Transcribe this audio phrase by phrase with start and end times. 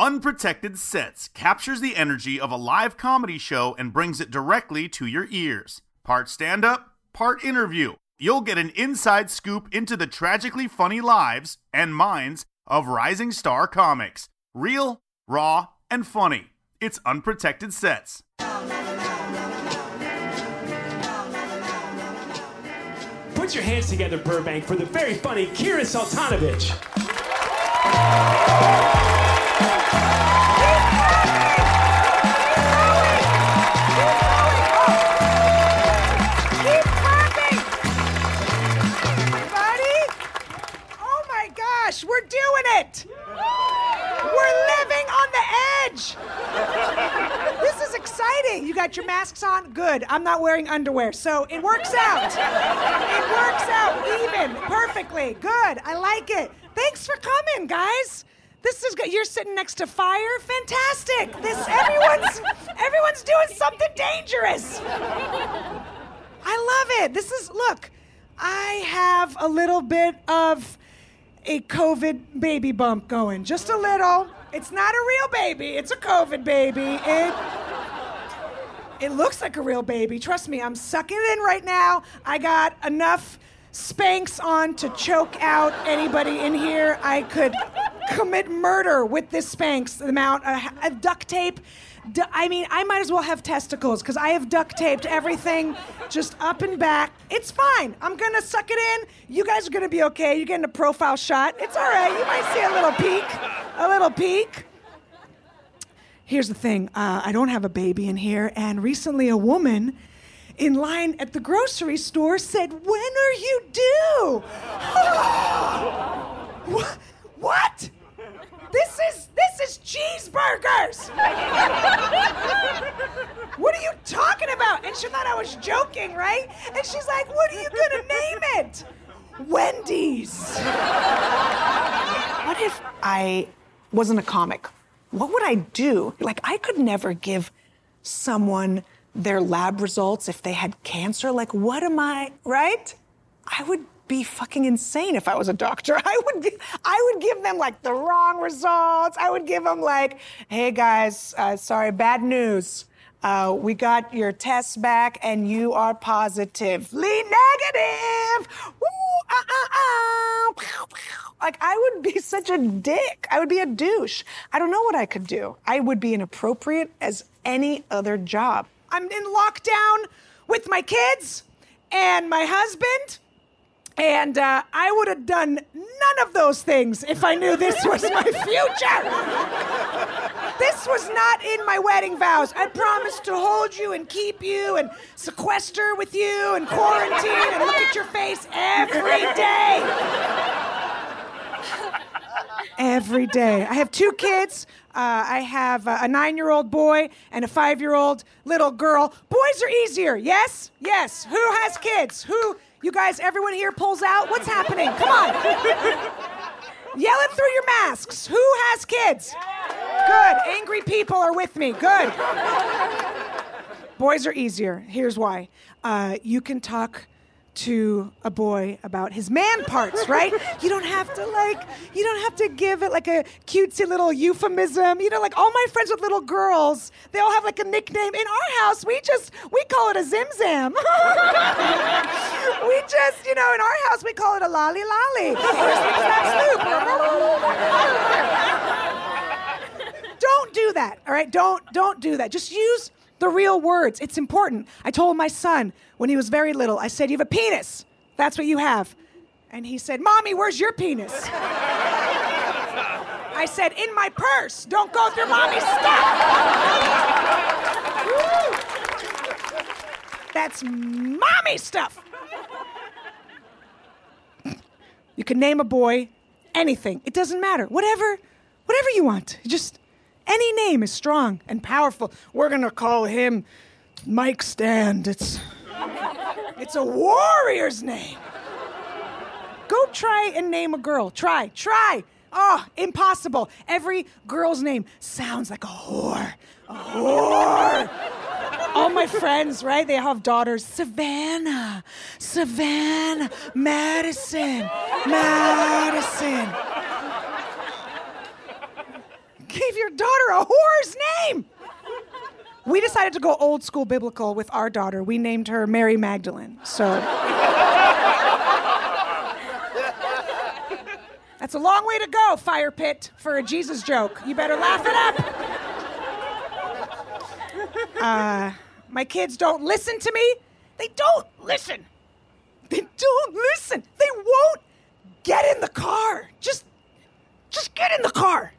[0.00, 5.06] Unprotected Sets captures the energy of a live comedy show and brings it directly to
[5.06, 5.82] your ears.
[6.04, 7.94] Part stand up, part interview.
[8.16, 13.66] You'll get an inside scoop into the tragically funny lives and minds of rising star
[13.66, 14.28] comics.
[14.54, 16.50] Real, raw, and funny.
[16.80, 18.22] It's Unprotected Sets.
[23.34, 27.07] Put your hands together, Burbank, for the very funny Kira Soltanovich.
[50.28, 52.26] Not wearing underwear, so it works out.
[52.26, 55.32] It works out even, perfectly.
[55.40, 55.78] Good.
[55.84, 56.50] I like it.
[56.74, 58.26] Thanks for coming, guys.
[58.60, 59.10] This is good.
[59.10, 60.38] You're sitting next to fire.
[60.40, 61.32] Fantastic.
[61.40, 62.42] This everyone's
[62.78, 64.82] everyone's doing something dangerous.
[66.44, 67.14] I love it.
[67.14, 67.90] This is, look,
[68.38, 70.76] I have a little bit of
[71.46, 73.44] a COVID baby bump going.
[73.44, 74.26] Just a little.
[74.52, 77.00] It's not a real baby, it's a COVID baby.
[77.06, 77.67] It.
[79.00, 80.18] It looks like a real baby.
[80.18, 82.02] Trust me, I'm sucking it in right now.
[82.26, 83.38] I got enough
[83.72, 86.98] Spanx on to choke out anybody in here.
[87.02, 87.54] I could
[88.10, 91.60] commit murder with this Spanx amount of duct tape.
[92.32, 95.76] I mean, I might as well have testicles because I have duct taped everything
[96.08, 97.12] just up and back.
[97.30, 97.94] It's fine.
[98.00, 99.08] I'm gonna suck it in.
[99.28, 100.36] You guys are gonna be okay.
[100.36, 101.54] You're getting a profile shot.
[101.58, 102.10] It's all right.
[102.10, 103.24] You might see a little peek.
[103.76, 104.64] A little peek.
[106.28, 109.96] Here's the thing uh, I don't have a baby in here, and recently a woman
[110.58, 114.42] in line at the grocery store said, When are you due?
[116.74, 116.96] Wha-
[117.40, 117.88] what?
[118.70, 121.08] This is this is cheeseburgers.
[123.56, 124.84] what are you talking about?
[124.84, 126.46] And she thought I was joking, right?
[126.76, 128.84] And she's like, "What are you gonna name it?"
[129.48, 130.58] Wendy's.
[132.44, 133.48] What if I
[133.92, 134.68] wasn't a comic?
[135.10, 136.14] What would I do?
[136.20, 137.50] Like, I could never give
[138.02, 141.30] someone their lab results if they had cancer.
[141.32, 142.94] Like, what am I, right?
[143.46, 145.96] I would be fucking insane if I was a doctor.
[146.04, 149.16] I would, gi- I would give them like the wrong results.
[149.18, 152.86] I would give them like, hey guys, uh, sorry, bad news.
[153.22, 158.48] Uh, we got your tests back and you are positively negative.
[158.80, 158.88] Woo,
[159.30, 160.52] ah.
[160.56, 161.32] Pow, pow.
[161.40, 163.26] Like, I would be such a dick.
[163.30, 164.24] I would be a douche.
[164.52, 165.56] I don't know what I could do.
[165.66, 168.66] I would be inappropriate as any other job.
[168.90, 170.04] I'm in lockdown
[170.46, 171.42] with my kids
[171.92, 173.18] and my husband.
[173.96, 178.02] And uh, I would have done none of those things if I knew this was
[178.04, 179.77] my future.
[180.58, 182.52] This was not in my wedding vows.
[182.56, 187.64] I promised to hold you and keep you and sequester with you and quarantine and
[187.64, 189.82] look at your face every day.
[192.78, 193.66] Every day.
[193.66, 194.66] I have two kids.
[194.94, 198.70] Uh, I have uh, a nine year old boy and a five year old little
[198.70, 199.12] girl.
[199.28, 200.70] Boys are easier, yes?
[200.80, 201.24] Yes.
[201.24, 202.22] Who has kids?
[202.22, 204.30] Who, you guys, everyone here pulls out?
[204.30, 204.88] What's happening?
[204.92, 205.34] Come on.
[206.96, 208.26] Yell it through your masks.
[208.26, 209.34] Who has kids?
[210.08, 210.36] Good.
[210.46, 211.72] Angry people are with me.
[211.72, 212.12] Good.
[213.98, 214.78] Boys are easier.
[214.88, 215.48] Here's why
[215.84, 217.06] uh, you can talk
[217.56, 220.32] to a boy about his man parts, right?
[220.62, 221.60] you don't have to like,
[221.92, 225.00] you don't have to give it like a cutesy little euphemism.
[225.00, 228.14] You know, like all my friends with little girls, they all have like a nickname.
[228.14, 230.72] In our house, we just we call it a zim zam.
[232.66, 235.34] we just, you know, in our house we call it a lolly lolly.
[240.58, 241.30] don't that, all right?
[241.30, 242.30] Don't don't do that.
[242.30, 244.00] Just use the real words.
[244.00, 244.66] It's important.
[244.84, 247.84] I told my son when he was very little, I said, You have a penis.
[248.16, 248.94] That's what you have.
[249.50, 251.12] And he said, Mommy, where's your penis?
[253.34, 254.64] I said, In my purse.
[254.66, 256.94] Don't go through mommy's stuff.
[260.34, 261.98] That's mommy stuff.
[265.16, 266.08] You can name a boy
[266.54, 267.00] anything.
[267.04, 267.66] It doesn't matter.
[267.66, 268.18] Whatever,
[268.66, 269.38] whatever you want.
[269.46, 269.77] Just
[270.28, 272.12] any name is strong and powerful.
[272.32, 273.44] We're gonna call him
[274.06, 275.08] Mike Stand.
[275.08, 275.40] It's
[276.58, 278.18] it's a warrior's name.
[279.68, 281.10] Go try and name a girl.
[281.10, 282.04] Try, try.
[282.32, 283.48] Oh, impossible.
[283.66, 286.34] Every girl's name sounds like a whore.
[286.68, 287.90] A whore.
[288.74, 289.86] All my friends, right?
[289.86, 290.64] They have daughters.
[290.64, 291.82] Savannah,
[292.18, 294.68] Savannah, Madison,
[295.06, 296.77] Madison
[299.48, 300.96] gave your daughter a whore's
[301.26, 301.46] name.
[302.66, 305.02] We decided to go old school biblical with our daughter.
[305.02, 306.58] We named her Mary Magdalene.
[306.64, 307.00] So.
[311.38, 314.20] That's a long way to go, fire pit, for a Jesus joke.
[314.26, 315.14] You better laugh it up.
[318.00, 318.52] Uh,
[318.90, 320.34] my kids don't listen to me.
[320.76, 321.86] They don't listen.
[322.68, 323.82] They don't listen.
[323.98, 324.60] They won't
[325.22, 326.30] get in the car.
[326.40, 326.64] Just,
[327.50, 328.52] just get in the car.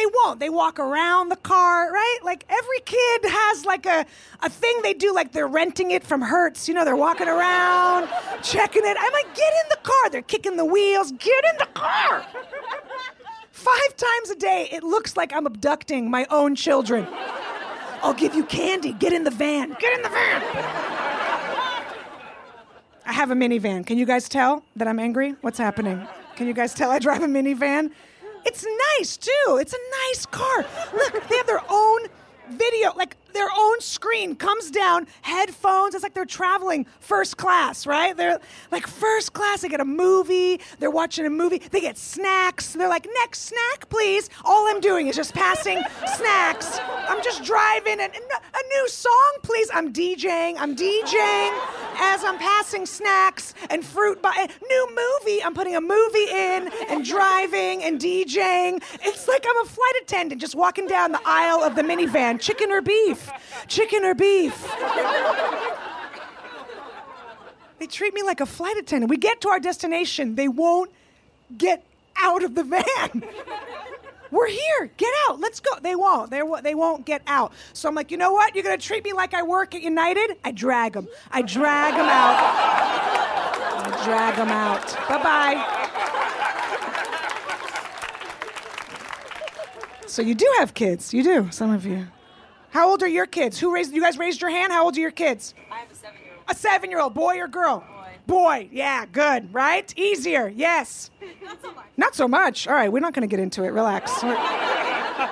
[0.00, 0.40] They won't.
[0.40, 2.18] They walk around the car, right?
[2.22, 4.06] Like every kid has like a,
[4.40, 6.68] a thing they do, like they're renting it from Hertz.
[6.68, 8.08] You know, they're walking around,
[8.42, 8.96] checking it.
[8.98, 10.08] I'm like, get in the car.
[10.10, 11.12] They're kicking the wheels.
[11.12, 12.24] Get in the car.
[13.52, 17.06] Five times a day, it looks like I'm abducting my own children.
[18.02, 18.92] I'll give you candy.
[18.92, 19.76] Get in the van.
[19.78, 20.42] Get in the van.
[23.04, 23.84] I have a minivan.
[23.84, 25.34] Can you guys tell that I'm angry?
[25.42, 26.08] What's happening?
[26.36, 27.90] Can you guys tell I drive a minivan?
[28.44, 28.66] It's
[28.98, 29.58] nice too.
[29.60, 30.66] It's a nice car.
[30.94, 32.00] Look, they have their own
[32.50, 35.94] video, like their own screen comes down, headphones.
[35.94, 38.16] It's like they're traveling first class, right?
[38.16, 38.40] They're
[38.72, 39.60] like first class.
[39.60, 40.60] They get a movie.
[40.78, 41.58] They're watching a movie.
[41.70, 42.72] They get snacks.
[42.72, 44.30] They're like, next snack, please.
[44.44, 45.80] All I'm doing is just passing
[46.16, 46.78] snacks.
[47.08, 49.70] I'm just driving and a new song, please.
[49.72, 50.56] I'm DJing.
[50.58, 51.52] I'm DJing
[52.00, 55.42] as I'm passing snacks and fruit by eh, new movie.
[55.42, 58.82] I'm putting a movie in and driving and DJing.
[59.02, 62.40] It's like I'm a flight attendant just walking down the aisle of the minivan.
[62.40, 63.30] Chicken or beef?
[63.68, 64.66] Chicken or beef?
[67.78, 69.10] they treat me like a flight attendant.
[69.10, 70.90] We get to our destination, they won't
[71.56, 71.84] get
[72.16, 73.24] out of the van.
[74.30, 74.90] We're here.
[74.96, 75.40] Get out.
[75.40, 75.70] Let's go.
[75.82, 76.30] They won't.
[76.30, 76.62] They won't.
[76.62, 77.52] They won't get out.
[77.72, 78.54] So I'm like, you know what?
[78.54, 80.36] You're gonna treat me like I work at United.
[80.44, 81.08] I drag them.
[81.30, 82.36] I drag them out.
[83.82, 84.86] I drag them out.
[85.08, 85.66] Bye bye.
[90.06, 91.14] So you do have kids.
[91.14, 91.48] You do.
[91.50, 92.06] Some of you.
[92.70, 93.58] How old are your kids?
[93.58, 93.92] Who raised?
[93.92, 94.72] You guys raised your hand.
[94.72, 95.54] How old are your kids?
[95.70, 96.44] I have a seven-year-old.
[96.48, 97.14] A seven-year-old.
[97.14, 97.84] Boy or girl?
[98.26, 98.68] Boy.
[98.72, 99.06] Yeah.
[99.06, 99.52] Good.
[99.52, 99.92] Right.
[99.98, 100.48] Easier.
[100.48, 101.10] Yes.
[101.42, 101.86] Not so much.
[101.96, 102.66] Not so much.
[102.68, 103.68] All right, we're not going to get into it.
[103.68, 104.12] Relax.
[104.22, 105.28] I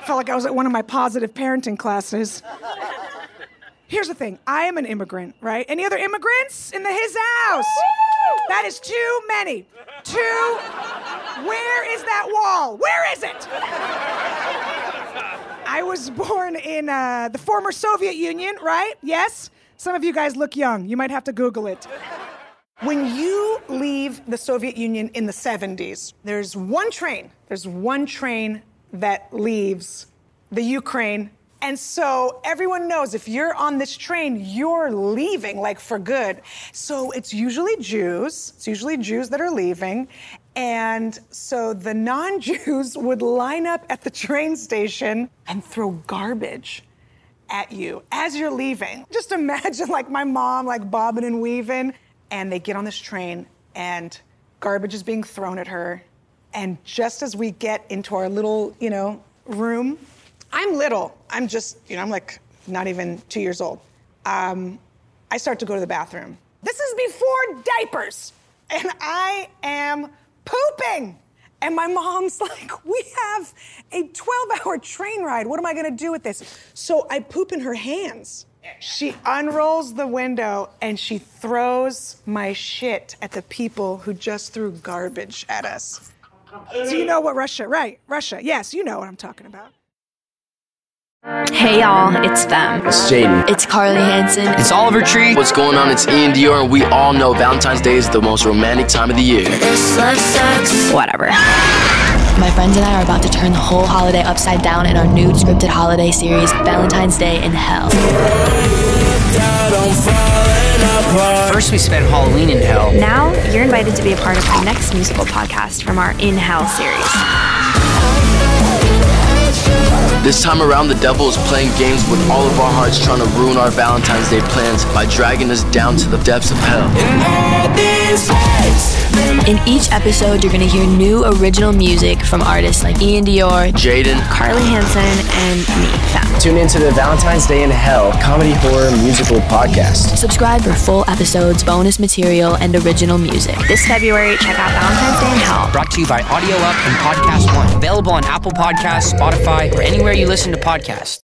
[0.06, 2.42] felt like I was at one of my positive parenting classes.
[3.86, 5.64] Here's the thing I am an immigrant, right?
[5.68, 7.16] Any other immigrants in the his
[7.46, 7.66] house?
[8.48, 9.66] That is too many.
[10.02, 10.58] Two.
[11.46, 12.76] Where is that wall?
[12.76, 13.48] Where is it?
[15.66, 18.94] I was born in uh, the former Soviet Union, right?
[19.02, 19.50] Yes?
[19.76, 20.86] Some of you guys look young.
[20.88, 21.86] You might have to Google it.
[22.80, 28.62] When you leave the Soviet Union in the 70s, there's one train, there's one train
[28.92, 30.06] that leaves
[30.50, 31.30] the Ukraine.
[31.62, 36.42] And so everyone knows if you're on this train, you're leaving like for good.
[36.72, 40.08] So it's usually Jews, it's usually Jews that are leaving.
[40.54, 46.82] And so the non Jews would line up at the train station and throw garbage
[47.48, 49.06] at you as you're leaving.
[49.12, 51.94] Just imagine like my mom, like bobbing and weaving,
[52.30, 54.18] and they get on this train and
[54.60, 56.02] garbage is being thrown at her.
[56.52, 59.98] And just as we get into our little, you know, room,
[60.52, 61.16] I'm little.
[61.30, 63.80] I'm just, you know, I'm like not even two years old.
[64.24, 64.78] Um,
[65.30, 66.38] I start to go to the bathroom.
[66.62, 68.32] This is before diapers.
[68.70, 70.08] And I am
[70.44, 71.18] pooping.
[71.60, 73.52] And my mom's like, we have
[73.92, 75.46] a 12 hour train ride.
[75.46, 76.42] What am I gonna do with this?
[76.74, 78.46] So I poop in her hands.
[78.80, 84.72] She unrolls the window and she throws my shit at the people who just threw
[84.72, 86.10] garbage at us.
[86.72, 87.98] So you know what Russia, right?
[88.06, 88.38] Russia.
[88.42, 89.72] Yes, you know what I'm talking about.
[91.50, 92.86] Hey y'all, it's them.
[92.86, 93.48] It's Jaden.
[93.48, 94.46] It's Carly Hansen.
[94.60, 95.34] It's Oliver Tree.
[95.34, 95.90] What's going on?
[95.90, 99.16] It's Ian Dior, and we all know Valentine's Day is the most romantic time of
[99.16, 99.48] the year.
[100.92, 101.30] Whatever.
[102.38, 105.06] My friends and I are about to turn the whole holiday upside down in our
[105.06, 107.90] new scripted holiday series, Valentine's Day in Hell.
[111.52, 112.92] First, we spent Halloween in hell.
[112.92, 116.36] Now, you're invited to be a part of our next musical podcast from our In
[116.36, 117.04] Hell series.
[120.24, 123.26] This time around, the devil is playing games with all of our hearts, trying to
[123.38, 128.03] ruin our Valentine's Day plans by dragging us down to the depths of hell.
[129.46, 133.70] In each episode, you're going to hear new original music from artists like Ian Dior,
[133.72, 135.02] Jaden, Carly Hansen,
[135.44, 136.40] and me, Fem.
[136.40, 140.16] Tune into the Valentine's Day in Hell comedy horror musical podcast.
[140.16, 143.56] Subscribe for full episodes, bonus material, and original music.
[143.68, 145.70] This February, check out Valentine's Day in Hell.
[145.72, 147.76] Brought to you by Audio Up and Podcast One.
[147.76, 151.23] Available on Apple Podcasts, Spotify, or anywhere you listen to podcasts.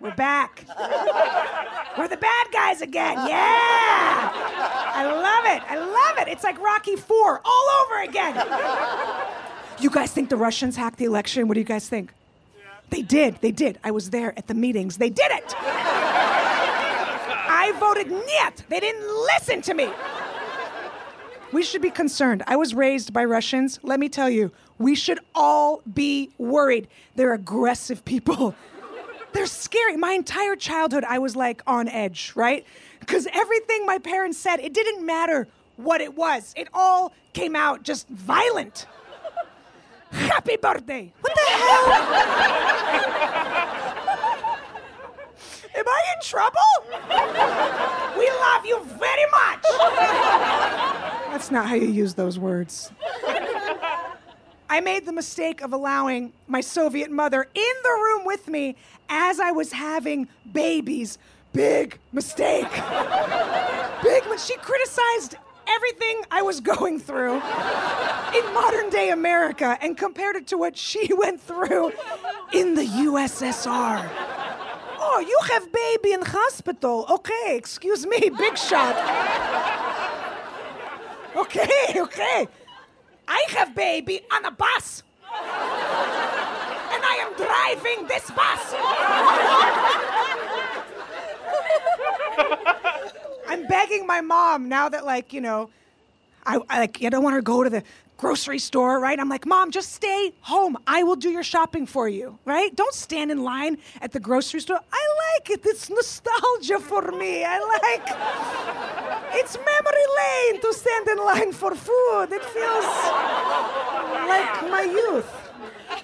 [0.00, 0.64] We're back.
[1.96, 3.14] We're the bad guys again.
[3.28, 4.30] Yeah.
[4.98, 5.62] I love it.
[5.70, 6.28] I love it.
[6.30, 8.36] It's like Rocky 4 all over again.
[9.78, 11.48] You guys think the Russians hacked the election?
[11.48, 12.12] What do you guys think?
[12.90, 13.36] They did.
[13.40, 13.78] They did.
[13.82, 14.98] I was there at the meetings.
[14.98, 15.54] They did it.
[17.58, 18.64] I voted niet.
[18.68, 19.90] They didn't listen to me.
[21.52, 22.42] We should be concerned.
[22.46, 23.78] I was raised by Russians.
[23.82, 26.88] Let me tell you, we should all be worried.
[27.14, 28.54] They're aggressive people.
[29.32, 29.96] They're scary.
[29.96, 32.64] My entire childhood, I was like on edge, right?
[33.00, 36.54] Because everything my parents said, it didn't matter what it was.
[36.56, 38.86] It all came out just violent.
[40.10, 41.12] Happy birthday.
[41.20, 41.92] What the hell?
[45.76, 46.58] Am I in trouble?
[48.18, 49.64] We love you very much.
[51.30, 52.90] That's not how you use those words.
[54.68, 58.76] I made the mistake of allowing my Soviet mother in the room with me
[59.08, 61.18] as I was having babies.
[61.52, 62.70] Big mistake.
[64.02, 65.36] Big, she criticized
[65.68, 71.12] everything I was going through in modern day America and compared it to what she
[71.16, 71.92] went through
[72.52, 74.10] in the USSR.
[74.98, 77.06] Oh, you have baby in hospital.
[77.08, 78.96] Okay, excuse me, big shot.
[81.36, 82.48] Okay, okay.
[83.28, 85.02] I have baby on a bus.
[85.32, 88.74] And I am driving this bus.
[93.48, 95.70] I'm begging my mom now that like, you know,
[96.44, 97.82] I, I like I don't want her to go to the
[98.16, 99.18] grocery store, right?
[99.18, 100.76] I'm like, "Mom, just stay home.
[100.86, 102.74] I will do your shopping for you." Right?
[102.74, 104.80] Don't stand in line at the grocery store.
[104.92, 105.60] I like it.
[105.64, 107.44] It's nostalgia for me.
[107.44, 108.06] I like
[109.38, 112.28] It's memory lane to stand in line for food.
[112.32, 112.86] It feels
[114.32, 115.30] like my youth.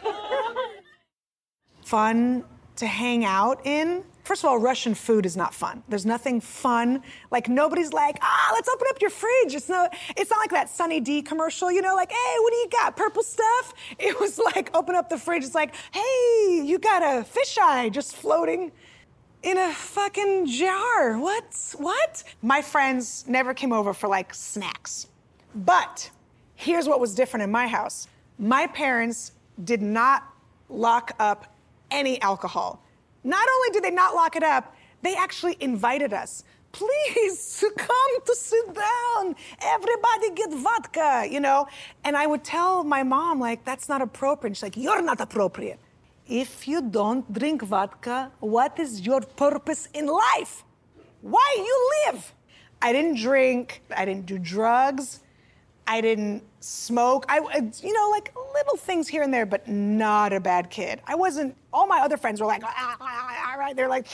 [1.84, 2.44] Fun
[2.76, 4.04] to hang out in.
[4.24, 5.82] First of all, Russian food is not fun.
[5.88, 7.02] There's nothing fun.
[7.32, 9.54] Like nobody's like, ah, let's open up your fridge.
[9.54, 12.56] It's no, it's not like that Sunny D commercial, you know, like, hey, what do
[12.56, 12.96] you got?
[12.96, 13.74] Purple stuff?
[13.98, 15.44] It was like, open up the fridge.
[15.44, 18.72] It's like, hey, you got a fisheye just floating
[19.42, 21.18] in a fucking jar.
[21.18, 21.74] What?
[21.78, 22.24] What?
[22.42, 25.08] My friends never came over for like snacks.
[25.54, 26.10] But
[26.54, 28.08] here's what was different in my house.
[28.38, 29.32] My parents
[29.64, 30.24] did not
[30.68, 31.54] lock up
[31.90, 32.82] any alcohol.
[33.24, 36.44] Not only did they not lock it up, they actually invited us.
[36.72, 39.36] Please come to sit down.
[39.62, 41.66] Everybody get vodka, you know?
[42.04, 44.56] And I would tell my mom, like, that's not appropriate.
[44.56, 45.78] She's like, you're not appropriate.
[46.26, 50.64] If you don't drink vodka, what is your purpose in life?
[51.20, 52.32] Why you live?
[52.80, 55.20] I didn't drink, I didn't do drugs,
[55.86, 57.26] I didn't smoke.
[57.28, 57.38] I,
[57.82, 61.00] you know, like little things here and there, but not a bad kid.
[61.06, 61.56] I wasn't.
[61.72, 63.74] All my other friends were like, ah, ah, ah, ah, right?
[63.74, 64.06] They're like,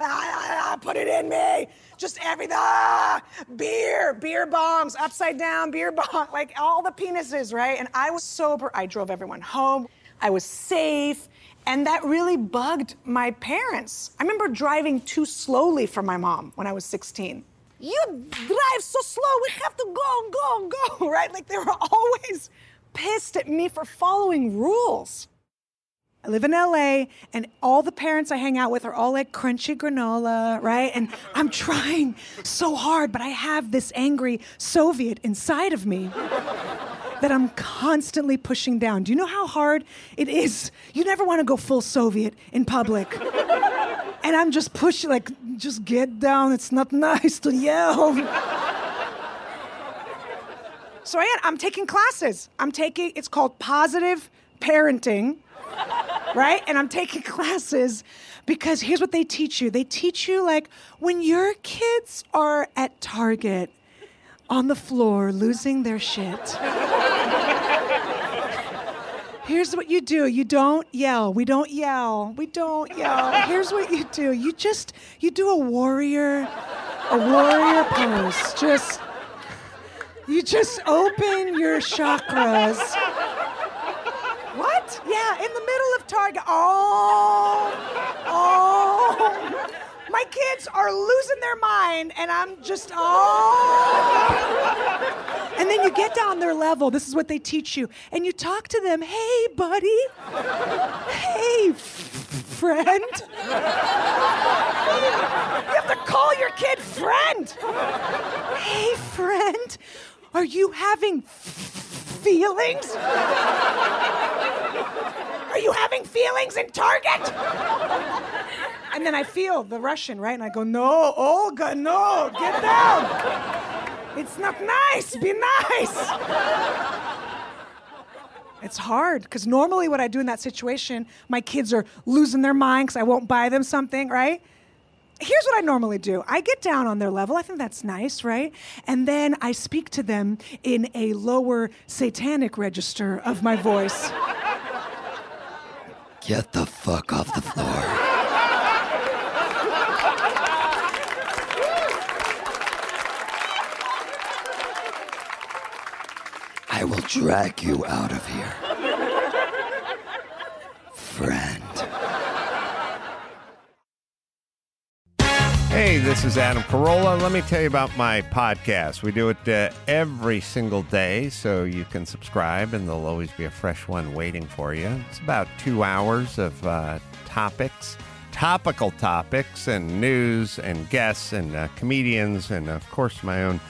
[0.00, 1.68] ah, ah, put it in me.
[1.96, 2.56] Just everything.
[2.58, 3.22] Ah,
[3.56, 7.78] beer, beer bombs, upside down beer bomb, like all the penises, right?
[7.78, 8.70] And I was sober.
[8.74, 9.86] I drove everyone home.
[10.20, 11.28] I was safe.
[11.66, 14.12] And that really bugged my parents.
[14.18, 17.44] I remember driving too slowly for my mom when I was 16.
[17.80, 21.32] You drive so slow, we to go, go, go, right?
[21.32, 22.50] Like they were always
[22.92, 25.28] pissed at me for following rules.
[26.24, 29.30] I live in LA, and all the parents I hang out with are all like
[29.32, 30.90] crunchy granola, right?
[30.94, 36.10] And I'm trying so hard, but I have this angry Soviet inside of me
[37.20, 39.04] that I'm constantly pushing down.
[39.04, 39.84] Do you know how hard
[40.16, 40.70] it is?
[40.92, 43.16] You never want to go full Soviet in public.
[44.24, 46.52] And I'm just pushing, like, just get down.
[46.52, 48.12] It's not nice to yell.
[51.08, 52.50] So I, I'm taking classes.
[52.58, 54.28] I'm taking, it's called positive
[54.60, 55.38] parenting,
[56.34, 56.62] right?
[56.66, 58.04] And I'm taking classes
[58.44, 59.70] because here's what they teach you.
[59.70, 63.70] They teach you, like, when your kids are at Target
[64.50, 66.58] on the floor losing their shit.
[69.46, 70.26] Here's what you do.
[70.26, 71.32] You don't yell.
[71.32, 72.34] We don't yell.
[72.36, 73.32] We don't yell.
[73.46, 74.32] Here's what you do.
[74.32, 76.46] You just you do a warrior
[77.10, 78.54] a warrior pose.
[78.60, 79.00] Just
[80.28, 82.78] you just open your chakras.
[84.56, 85.00] What?
[85.06, 86.42] Yeah, in the middle of Target.
[86.46, 87.72] Oh.
[88.26, 89.74] Oh.
[90.10, 94.34] My kids are losing their mind, and I'm just, oh.
[95.58, 96.90] And then you get down their level.
[96.90, 97.88] This is what they teach you.
[98.10, 99.02] And you talk to them.
[99.02, 100.00] Hey, buddy.
[101.08, 103.04] Hey, friend.
[103.34, 103.52] You
[105.74, 107.50] have to call your kid friend.
[108.56, 109.78] Hey, friend.
[110.34, 112.94] Are you having feelings?
[115.50, 117.32] Are you having feelings in Target?
[118.94, 120.34] And then I feel the Russian, right?
[120.34, 123.06] And I go, no, Olga, no, get down.
[124.18, 125.16] It's not nice.
[125.16, 126.10] Be nice.
[128.62, 132.54] It's hard because normally what I do in that situation, my kids are losing their
[132.54, 134.42] mind because I won't buy them something, right?
[135.20, 137.36] Here's what I normally do I get down on their level.
[137.36, 138.52] I think that's nice, right?
[138.86, 144.10] And then I speak to them in a lower satanic register of my voice.
[146.20, 147.66] Get the fuck off the floor.
[156.70, 158.54] I will drag you out of here.
[160.94, 161.47] Friend.
[165.78, 167.22] Hey, this is Adam Carolla.
[167.22, 169.04] Let me tell you about my podcast.
[169.04, 173.44] We do it uh, every single day, so you can subscribe, and there'll always be
[173.44, 174.88] a fresh one waiting for you.
[175.08, 177.96] It's about two hours of uh, topics,
[178.32, 183.60] topical topics, and news, and guests, and uh, comedians, and of course, my own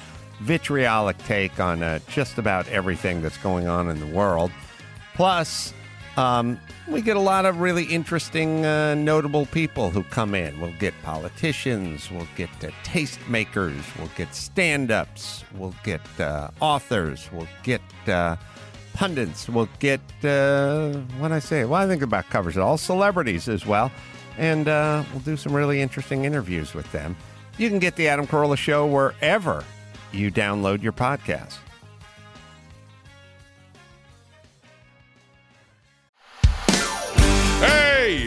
[0.41, 4.51] vitriolic take on uh, just about everything that's going on in the world.
[5.13, 5.75] Plus,
[6.19, 10.61] um, we get a lot of really interesting, uh, notable people who come in.
[10.61, 17.31] We'll get politicians, we'll get uh, tastemakers, we'll get stand ups, we'll get uh, authors,
[17.33, 18.35] we'll get uh,
[18.95, 21.65] pundits, we'll get, uh, what I say?
[21.65, 23.93] Well, I think about covers it all, celebrities as well.
[24.39, 27.17] And uh, we'll do some really interesting interviews with them.
[27.59, 29.65] You can get the Adam Carolla Show wherever
[30.11, 31.59] you download your podcast.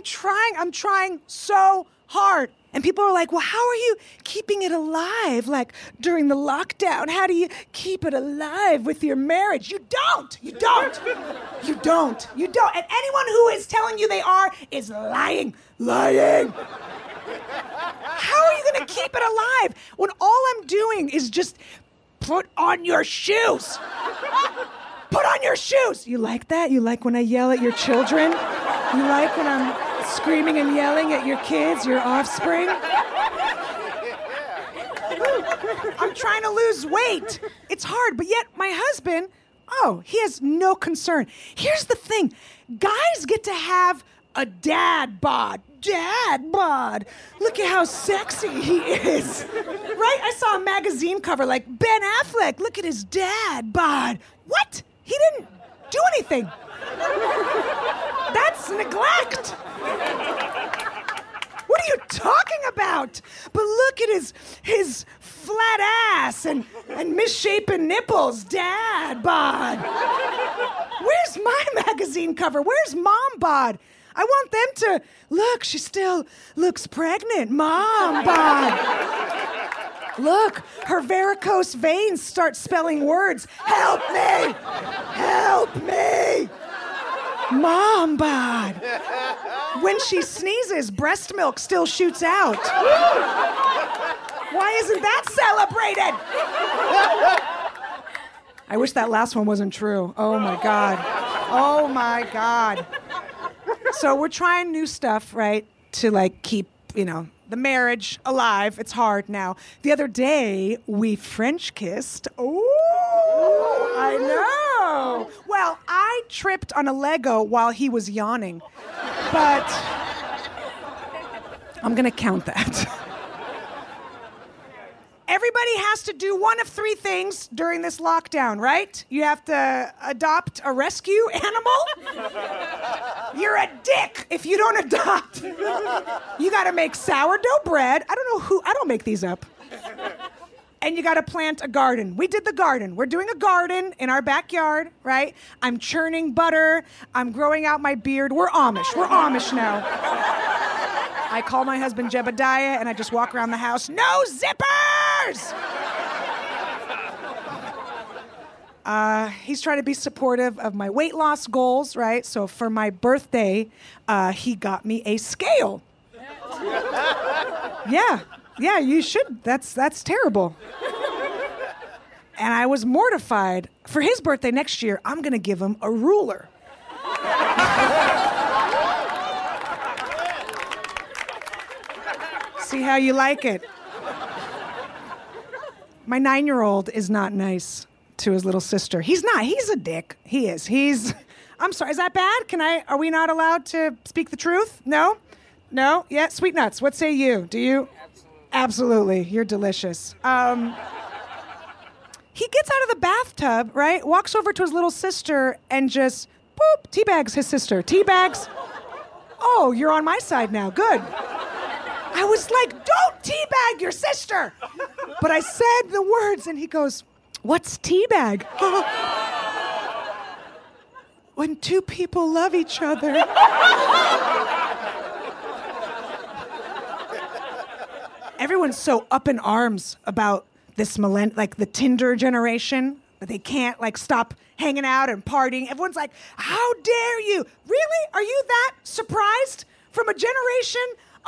[0.00, 0.52] I'm trying.
[0.56, 2.48] I'm trying so hard.
[2.72, 5.46] And people are like, well, how are you keeping it alive?
[5.46, 9.70] Like during the lockdown, how do you keep it alive with your marriage?
[9.70, 10.38] You don't.
[10.40, 10.98] You don't.
[11.64, 12.26] You don't.
[12.34, 12.76] You don't.
[12.76, 15.52] And anyone who is telling you they are is lying.
[15.78, 16.48] Lying.
[16.48, 21.58] How are you going to keep it alive when all I'm doing is just
[22.20, 23.78] put on your shoes?
[25.10, 26.06] Put on your shoes.
[26.06, 26.70] You like that?
[26.70, 28.30] You like when I yell at your children?
[28.30, 32.68] You like when I'm screaming and yelling at your kids, your offspring?
[35.98, 37.40] I'm trying to lose weight.
[37.68, 39.28] It's hard, but yet my husband,
[39.70, 41.26] oh, he has no concern.
[41.54, 42.32] Here's the thing
[42.78, 45.60] guys get to have a dad bod.
[45.80, 47.06] Dad bod.
[47.40, 49.46] Look at how sexy he is.
[49.54, 50.18] Right?
[50.22, 52.58] I saw a magazine cover like Ben Affleck.
[52.58, 54.18] Look at his dad bod.
[54.46, 54.82] What?
[55.02, 55.48] He didn't
[55.90, 56.50] do anything.
[58.32, 59.54] That's neglect.
[61.66, 63.20] What are you talking about?
[63.52, 65.80] But look at his his flat
[66.16, 69.78] ass and and misshapen nipples, Dad bod.
[71.02, 72.62] Where's my magazine cover?
[72.62, 73.78] Where's Mom bod?
[74.16, 75.64] I want them to look.
[75.64, 79.40] She still looks pregnant, Mom bod.
[80.18, 83.46] Look, her varicose veins start spelling words.
[83.64, 84.54] Help me!
[85.14, 86.48] Help me!
[87.52, 88.80] Mom bod.
[89.82, 92.58] When she sneezes, breast milk still shoots out.
[94.52, 96.14] Why isn't that celebrated?
[98.68, 100.14] I wish that last one wasn't true.
[100.16, 100.98] Oh my God.
[101.50, 102.86] Oh my God.
[103.92, 105.66] So we're trying new stuff, right?
[105.92, 108.78] To like keep, you know, the marriage alive.
[108.78, 109.56] It's hard now.
[109.82, 112.28] The other day, we French kissed.
[112.38, 114.59] Oh, I know.
[115.20, 118.62] Oh, well, I tripped on a Lego while he was yawning,
[119.32, 119.70] but
[121.82, 122.86] I'm going to count that.
[125.28, 129.04] Everybody has to do one of three things during this lockdown, right?
[129.10, 131.80] You have to adopt a rescue animal.
[133.36, 135.42] You're a dick if you don't adopt.
[135.42, 138.02] You got to make sourdough bread.
[138.08, 139.46] I don't know who, I don't make these up.
[140.82, 142.16] And you got to plant a garden.
[142.16, 142.96] We did the garden.
[142.96, 145.34] We're doing a garden in our backyard, right?
[145.60, 146.84] I'm churning butter.
[147.14, 148.32] I'm growing out my beard.
[148.32, 148.96] We're Amish.
[148.96, 149.84] We're Amish now.
[151.32, 153.88] I call my husband Jebediah and I just walk around the house.
[153.90, 155.54] No zippers!
[158.84, 162.24] Uh, he's trying to be supportive of my weight loss goals, right?
[162.24, 163.68] So for my birthday,
[164.08, 165.82] uh, he got me a scale.
[167.88, 168.20] Yeah,
[168.60, 169.42] yeah, you should.
[169.42, 170.54] That's that's terrible.
[172.38, 173.68] And I was mortified.
[173.86, 176.48] For his birthday next year, I'm gonna give him a ruler.
[182.60, 183.62] See how you like it.
[186.06, 187.86] My nine year old is not nice
[188.18, 189.00] to his little sister.
[189.00, 189.44] He's not.
[189.44, 190.16] He's a dick.
[190.24, 190.66] He is.
[190.66, 191.14] He's.
[191.60, 191.90] I'm sorry.
[191.90, 192.48] Is that bad?
[192.48, 192.84] Can I?
[192.88, 194.80] Are we not allowed to speak the truth?
[194.84, 195.18] No?
[195.70, 196.06] No?
[196.08, 196.28] Yeah?
[196.28, 196.80] Sweet nuts.
[196.80, 197.46] What say you?
[197.50, 197.88] Do you?
[198.52, 199.22] Absolutely.
[199.22, 200.14] You're delicious.
[200.24, 200.74] Um,
[202.32, 204.06] he gets out of the bathtub, right?
[204.06, 207.82] Walks over to his little sister and just boop, teabags his sister.
[207.82, 208.48] Teabags.
[209.40, 210.70] Oh, you're on my side now.
[210.70, 211.00] Good.
[212.12, 214.52] I was like, don't teabag your sister.
[215.20, 217.04] But I said the words, and he goes,
[217.42, 218.44] What's teabag?
[221.34, 223.14] when two people love each other.
[228.40, 233.78] Everyone's so up in arms about this millenn, like the Tinder generation, but they can't
[233.82, 235.70] like stop hanging out and partying.
[235.70, 237.44] Everyone's like, "How dare you?
[237.68, 238.06] Really?
[238.14, 240.80] Are you that surprised from a generation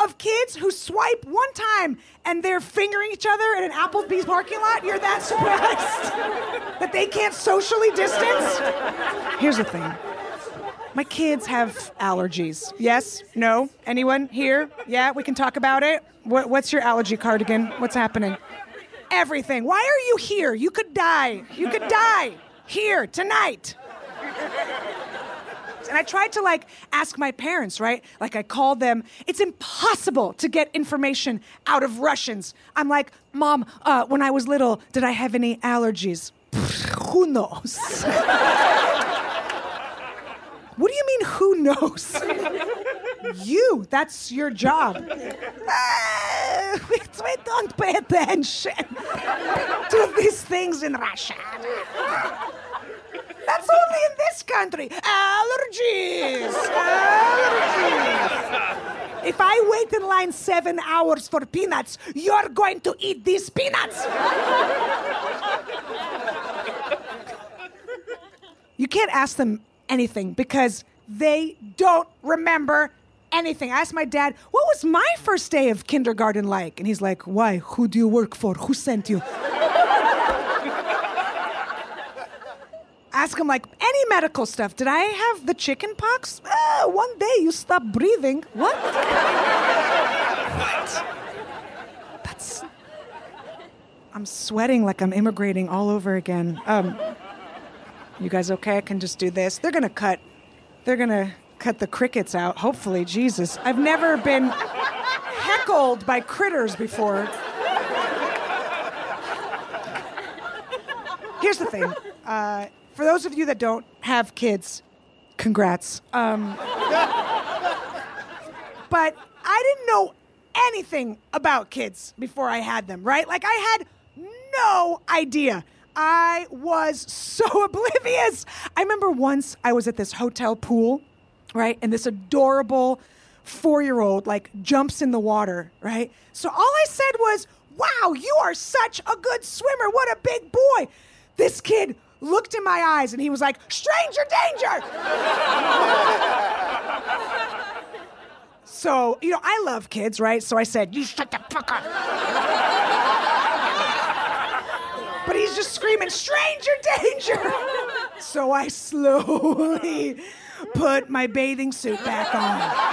[0.02, 4.60] of kids who swipe one time and they're fingering each other in an Applebee's parking
[4.62, 4.82] lot?
[4.82, 6.14] You're that surprised
[6.80, 8.58] that they can't socially distance?
[9.38, 9.84] Here's the thing.
[10.94, 12.72] My kids have allergies.
[12.78, 13.22] Yes?
[13.34, 13.68] No?
[13.86, 14.70] Anyone here?
[14.86, 16.02] Yeah, we can talk about it.
[16.24, 17.66] What, what's your allergy cardigan?
[17.78, 18.36] What's happening?
[19.10, 19.64] Everything.
[19.64, 20.54] Why are you here?
[20.54, 21.42] You could die.
[21.54, 22.34] You could die
[22.66, 23.74] here tonight.
[25.88, 28.02] And I tried to like ask my parents, right?
[28.20, 29.04] Like I called them.
[29.26, 32.54] It's impossible to get information out of Russians.
[32.76, 36.32] I'm like, Mom, uh, when I was little, did I have any allergies?
[37.10, 37.78] Who knows?
[40.76, 42.12] What do you mean, who knows?
[43.44, 44.96] you, that's your job.
[44.96, 48.72] Uh, we, we don't pay attention
[49.90, 51.34] to these things in Russia.
[53.46, 54.88] That's only in this country.
[54.88, 56.52] Allergies.
[56.52, 58.42] Allergies.
[59.24, 64.04] If I wait in line seven hours for peanuts, you're going to eat these peanuts.
[68.76, 72.90] You can't ask them anything because they don't remember
[73.32, 73.72] anything.
[73.72, 76.78] I asked my dad, what was my first day of kindergarten like?
[76.78, 77.58] And he's like, why?
[77.58, 78.54] Who do you work for?
[78.54, 79.22] Who sent you?
[83.14, 84.74] Ask him like any medical stuff.
[84.74, 86.40] Did I have the chicken pox?
[86.44, 88.44] Uh, one day you stop breathing.
[88.54, 88.74] What?
[88.74, 88.92] what?
[92.24, 92.62] That's.
[94.14, 96.60] I'm sweating like I'm immigrating all over again.
[96.66, 96.98] Um,
[98.18, 98.78] you guys okay?
[98.78, 99.58] I can just do this.
[99.58, 100.18] They're gonna cut.
[100.84, 101.32] They're gonna
[101.62, 102.58] cut the crickets out.
[102.58, 103.56] Hopefully, Jesus.
[103.62, 107.28] I've never been heckled by critters before.
[111.40, 111.92] Here's the thing.
[112.26, 114.82] Uh, for those of you that don't have kids,
[115.36, 116.02] congrats.
[116.12, 116.56] Um,
[118.90, 120.14] but I didn't know
[120.66, 123.26] anything about kids before I had them, right?
[123.28, 123.86] Like I had
[124.52, 125.64] no idea.
[125.94, 128.46] I was so oblivious.
[128.76, 131.02] I remember once I was at this hotel pool,
[131.54, 131.78] right?
[131.82, 133.00] And this adorable
[133.44, 136.10] four year old like jumps in the water, right?
[136.32, 139.88] So all I said was, Wow, you are such a good swimmer.
[139.90, 140.88] What a big boy.
[141.36, 144.86] This kid looked in my eyes and he was like, Stranger danger.
[148.64, 150.42] so, you know, I love kids, right?
[150.42, 151.82] So I said, You shut the fuck up.
[155.26, 157.52] but he's just screaming, Stranger danger.
[158.20, 160.20] so I slowly
[160.74, 162.92] put my bathing suit back on.